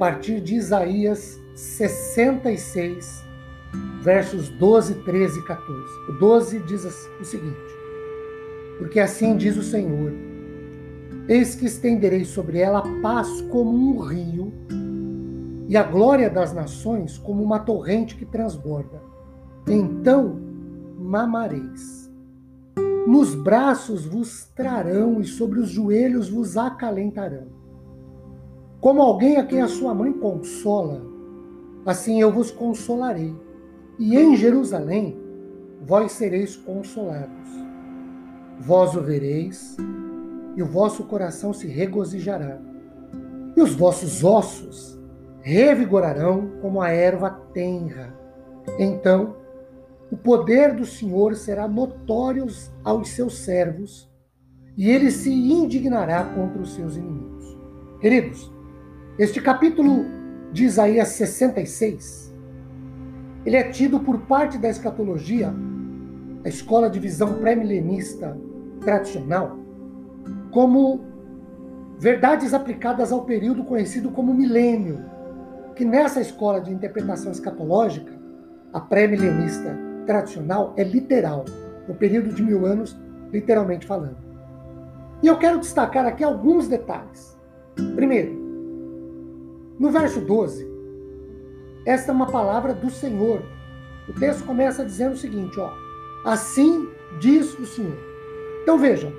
partir 0.00 0.40
de 0.40 0.54
Isaías 0.54 1.38
66, 1.54 3.22
versos 4.00 4.48
12, 4.48 4.94
13 5.04 5.38
e 5.38 5.42
14. 5.42 5.78
O 6.08 6.12
12 6.12 6.58
diz 6.60 6.86
o 7.20 7.24
seguinte: 7.24 7.54
Porque 8.78 8.98
assim 8.98 9.36
diz 9.36 9.58
o 9.58 9.62
Senhor: 9.62 10.10
Eis 11.28 11.54
que 11.54 11.66
estenderei 11.66 12.24
sobre 12.24 12.60
ela 12.60 12.78
a 12.78 13.00
paz 13.02 13.42
como 13.50 13.70
um 13.70 13.98
rio, 13.98 14.50
e 15.68 15.76
a 15.76 15.82
glória 15.82 16.30
das 16.30 16.54
nações 16.54 17.18
como 17.18 17.42
uma 17.42 17.58
torrente 17.58 18.16
que 18.16 18.24
transborda. 18.24 19.02
Então 19.68 20.40
mamareis. 20.98 22.10
Nos 23.06 23.34
braços 23.34 24.06
vos 24.06 24.46
trarão 24.56 25.20
e 25.20 25.26
sobre 25.26 25.60
os 25.60 25.68
joelhos 25.68 26.30
vos 26.30 26.56
acalentarão 26.56 27.59
como 28.80 29.02
alguém 29.02 29.36
a 29.36 29.44
quem 29.44 29.60
a 29.60 29.68
sua 29.68 29.94
mãe 29.94 30.12
consola, 30.12 31.02
assim 31.84 32.20
eu 32.20 32.32
vos 32.32 32.50
consolarei. 32.50 33.34
E 33.98 34.16
em 34.16 34.34
Jerusalém 34.36 35.18
vós 35.82 36.12
sereis 36.12 36.56
consolados. 36.56 37.48
Vós 38.58 38.94
o 38.94 39.00
vereis, 39.00 39.76
e 40.56 40.62
o 40.62 40.66
vosso 40.66 41.04
coração 41.04 41.52
se 41.52 41.66
regozijará. 41.66 42.58
E 43.56 43.60
os 43.60 43.74
vossos 43.74 44.24
ossos 44.24 44.98
revigorarão 45.42 46.50
como 46.60 46.80
a 46.80 46.90
erva 46.90 47.30
tenra. 47.52 48.14
Então, 48.78 49.36
o 50.10 50.16
poder 50.16 50.74
do 50.74 50.84
Senhor 50.84 51.34
será 51.36 51.68
notório 51.68 52.46
aos 52.84 53.10
seus 53.10 53.38
servos, 53.38 54.10
e 54.76 54.88
ele 54.90 55.10
se 55.10 55.30
indignará 55.30 56.24
contra 56.24 56.60
os 56.60 56.74
seus 56.74 56.96
inimigos. 56.96 57.58
Queridos, 58.00 58.50
este 59.20 59.38
capítulo 59.38 60.06
de 60.50 60.64
Isaías 60.64 61.08
66, 61.08 62.34
ele 63.44 63.54
é 63.54 63.64
tido 63.64 64.00
por 64.00 64.20
parte 64.22 64.56
da 64.56 64.70
escatologia, 64.70 65.52
a 66.42 66.48
escola 66.48 66.88
de 66.88 66.98
visão 66.98 67.34
pré-milenista 67.34 68.34
tradicional, 68.80 69.58
como 70.50 71.04
verdades 71.98 72.54
aplicadas 72.54 73.12
ao 73.12 73.26
período 73.26 73.62
conhecido 73.64 74.10
como 74.10 74.32
milênio, 74.32 75.04
que 75.76 75.84
nessa 75.84 76.22
escola 76.22 76.58
de 76.58 76.72
interpretação 76.72 77.30
escatológica, 77.30 78.18
a 78.72 78.80
pré-milenista 78.80 79.76
tradicional 80.06 80.72
é 80.78 80.82
literal, 80.82 81.44
o 81.86 81.92
período 81.92 82.32
de 82.32 82.42
mil 82.42 82.64
anos, 82.64 82.98
literalmente 83.30 83.86
falando. 83.86 84.16
E 85.22 85.26
eu 85.26 85.36
quero 85.36 85.60
destacar 85.60 86.06
aqui 86.06 86.24
alguns 86.24 86.68
detalhes. 86.68 87.38
Primeiro, 87.94 88.39
no 89.80 89.90
verso 89.90 90.20
12, 90.20 90.70
esta 91.86 92.12
é 92.12 92.14
uma 92.14 92.26
palavra 92.26 92.74
do 92.74 92.90
Senhor. 92.90 93.42
O 94.06 94.12
texto 94.12 94.44
começa 94.44 94.84
dizendo 94.84 95.14
o 95.14 95.16
seguinte, 95.16 95.58
ó: 95.58 95.72
Assim 96.22 96.86
diz 97.18 97.58
o 97.58 97.64
Senhor. 97.64 97.96
Então 98.62 98.76
vejam, 98.78 99.10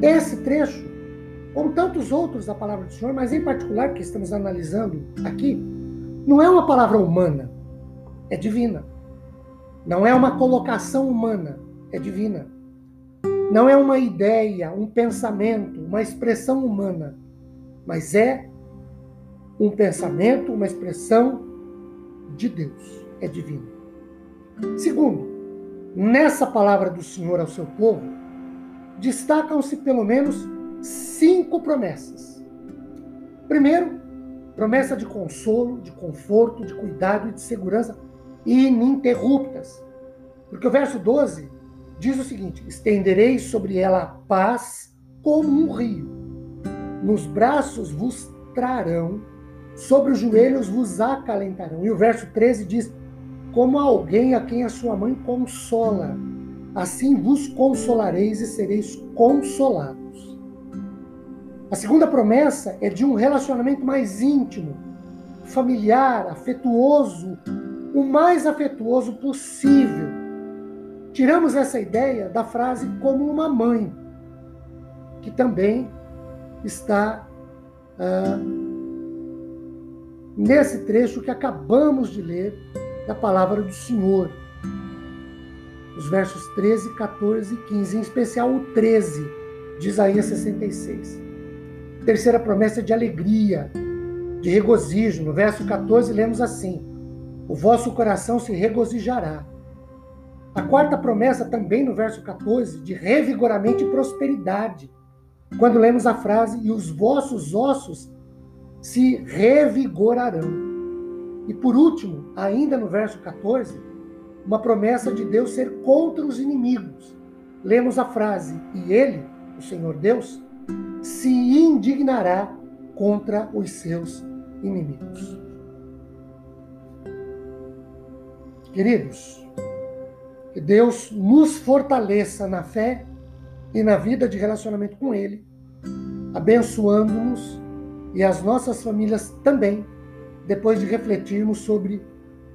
esse 0.00 0.38
trecho, 0.38 0.82
como 1.52 1.74
tantos 1.74 2.10
outros 2.10 2.46
da 2.46 2.54
palavra 2.54 2.86
do 2.86 2.94
Senhor, 2.94 3.12
mas 3.12 3.30
em 3.30 3.44
particular 3.44 3.92
que 3.92 4.00
estamos 4.00 4.32
analisando 4.32 5.02
aqui, 5.22 5.54
não 6.26 6.40
é 6.40 6.48
uma 6.48 6.66
palavra 6.66 6.96
humana, 6.96 7.52
é 8.30 8.38
divina. 8.38 8.86
Não 9.84 10.06
é 10.06 10.14
uma 10.14 10.38
colocação 10.38 11.06
humana, 11.10 11.58
é 11.92 11.98
divina. 11.98 12.46
Não 13.52 13.68
é 13.68 13.76
uma 13.76 13.98
ideia, 13.98 14.72
um 14.72 14.86
pensamento, 14.86 15.78
uma 15.78 16.00
expressão 16.00 16.64
humana, 16.64 17.18
mas 17.86 18.14
é 18.14 18.48
um 19.64 19.70
pensamento, 19.70 20.52
uma 20.52 20.66
expressão 20.66 21.42
de 22.36 22.50
Deus, 22.50 23.06
é 23.20 23.26
divino. 23.26 23.66
Segundo, 24.76 25.26
nessa 25.96 26.46
palavra 26.46 26.90
do 26.90 27.02
Senhor 27.02 27.40
ao 27.40 27.46
seu 27.46 27.64
povo, 27.64 28.02
destacam-se 29.00 29.78
pelo 29.78 30.04
menos 30.04 30.46
cinco 30.82 31.60
promessas. 31.62 32.44
Primeiro, 33.48 34.00
promessa 34.54 34.94
de 34.94 35.06
consolo, 35.06 35.80
de 35.80 35.92
conforto, 35.92 36.64
de 36.64 36.74
cuidado 36.74 37.28
e 37.28 37.32
de 37.32 37.40
segurança 37.40 37.98
ininterruptas. 38.44 39.82
Porque 40.50 40.66
o 40.66 40.70
verso 40.70 40.98
12 40.98 41.50
diz 41.98 42.18
o 42.18 42.24
seguinte: 42.24 42.62
estenderei 42.68 43.38
sobre 43.38 43.78
ela 43.78 44.02
a 44.02 44.06
paz 44.06 44.94
como 45.22 45.48
um 45.48 45.72
rio, 45.72 46.06
nos 47.02 47.26
braços 47.26 47.90
vos 47.90 48.30
trarão 48.54 49.32
sobre 49.76 50.12
os 50.12 50.18
joelhos 50.18 50.68
vos 50.68 51.00
acalentarão. 51.00 51.84
E 51.84 51.90
o 51.90 51.96
verso 51.96 52.26
13 52.32 52.64
diz: 52.64 52.92
Como 53.52 53.78
alguém 53.78 54.34
a 54.34 54.40
quem 54.40 54.64
a 54.64 54.68
sua 54.68 54.96
mãe 54.96 55.14
consola, 55.14 56.16
assim 56.74 57.16
vos 57.16 57.48
consolareis 57.48 58.40
e 58.40 58.46
sereis 58.46 58.96
consolados. 59.14 60.38
A 61.70 61.76
segunda 61.76 62.06
promessa 62.06 62.76
é 62.80 62.88
de 62.88 63.04
um 63.04 63.14
relacionamento 63.14 63.84
mais 63.84 64.20
íntimo, 64.20 64.76
familiar, 65.44 66.28
afetuoso, 66.28 67.38
o 67.94 68.02
mais 68.04 68.46
afetuoso 68.46 69.14
possível. 69.14 70.08
Tiramos 71.12 71.54
essa 71.54 71.78
ideia 71.80 72.28
da 72.28 72.44
frase 72.44 72.88
como 73.00 73.24
uma 73.24 73.48
mãe, 73.48 73.92
que 75.22 75.30
também 75.30 75.88
está 76.64 77.26
uh, 77.98 78.63
nesse 80.36 80.84
trecho 80.84 81.20
que 81.20 81.30
acabamos 81.30 82.10
de 82.10 82.20
ler 82.20 82.54
da 83.06 83.14
palavra 83.14 83.62
do 83.62 83.72
Senhor. 83.72 84.30
Os 85.96 86.08
versos 86.10 86.42
13, 86.54 86.94
14 86.96 87.54
e 87.54 87.56
15, 87.68 87.96
em 87.96 88.00
especial 88.00 88.52
o 88.52 88.60
13 88.72 89.24
de 89.78 89.88
Isaías 89.88 90.26
66. 90.26 91.22
Terceira 92.04 92.40
promessa 92.40 92.82
de 92.82 92.92
alegria, 92.92 93.70
de 94.40 94.50
regozijo. 94.50 95.22
No 95.22 95.32
verso 95.32 95.64
14 95.64 96.12
lemos 96.12 96.40
assim: 96.40 96.84
O 97.48 97.54
vosso 97.54 97.92
coração 97.92 98.38
se 98.38 98.52
regozijará. 98.52 99.46
A 100.54 100.62
quarta 100.62 100.96
promessa, 100.98 101.44
também 101.44 101.84
no 101.84 101.94
verso 101.94 102.22
14, 102.22 102.80
de 102.80 102.92
revigoramento 102.92 103.82
e 103.82 103.90
prosperidade. 103.90 104.90
Quando 105.58 105.78
lemos 105.78 106.06
a 106.06 106.14
frase: 106.14 106.58
E 106.64 106.70
os 106.70 106.90
vossos 106.90 107.54
ossos 107.54 108.12
se 108.84 109.16
revigorarão. 109.16 110.44
E 111.48 111.54
por 111.54 111.74
último, 111.74 112.32
ainda 112.36 112.76
no 112.76 112.86
verso 112.86 113.18
14, 113.20 113.80
uma 114.44 114.58
promessa 114.58 115.10
de 115.10 115.24
Deus 115.24 115.52
ser 115.52 115.80
contra 115.80 116.24
os 116.24 116.38
inimigos. 116.38 117.16
Lemos 117.64 117.98
a 117.98 118.04
frase: 118.04 118.60
E 118.74 118.92
ele, 118.92 119.24
o 119.58 119.62
Senhor 119.62 119.96
Deus, 119.96 120.42
se 121.00 121.30
indignará 121.30 122.54
contra 122.94 123.48
os 123.54 123.70
seus 123.70 124.22
inimigos. 124.62 125.40
Queridos, 128.74 129.46
que 130.52 130.60
Deus 130.60 131.10
nos 131.10 131.56
fortaleça 131.56 132.46
na 132.46 132.62
fé 132.62 133.06
e 133.72 133.82
na 133.82 133.96
vida 133.96 134.28
de 134.28 134.36
relacionamento 134.36 134.96
com 134.98 135.14
Ele, 135.14 135.46
abençoando-nos 136.34 137.63
e 138.14 138.22
as 138.22 138.42
nossas 138.42 138.82
famílias 138.82 139.34
também, 139.42 139.84
depois 140.46 140.78
de 140.78 140.86
refletirmos 140.86 141.58
sobre 141.58 142.00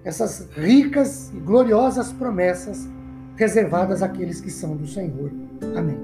essas 0.03 0.47
ricas 0.53 1.29
e 1.33 1.39
gloriosas 1.39 2.13
promessas 2.13 2.87
reservadas 3.35 4.01
àqueles 4.01 4.39
que 4.39 4.49
são 4.49 4.75
do 4.75 4.87
Senhor. 4.87 5.31
Amém. 5.75 5.98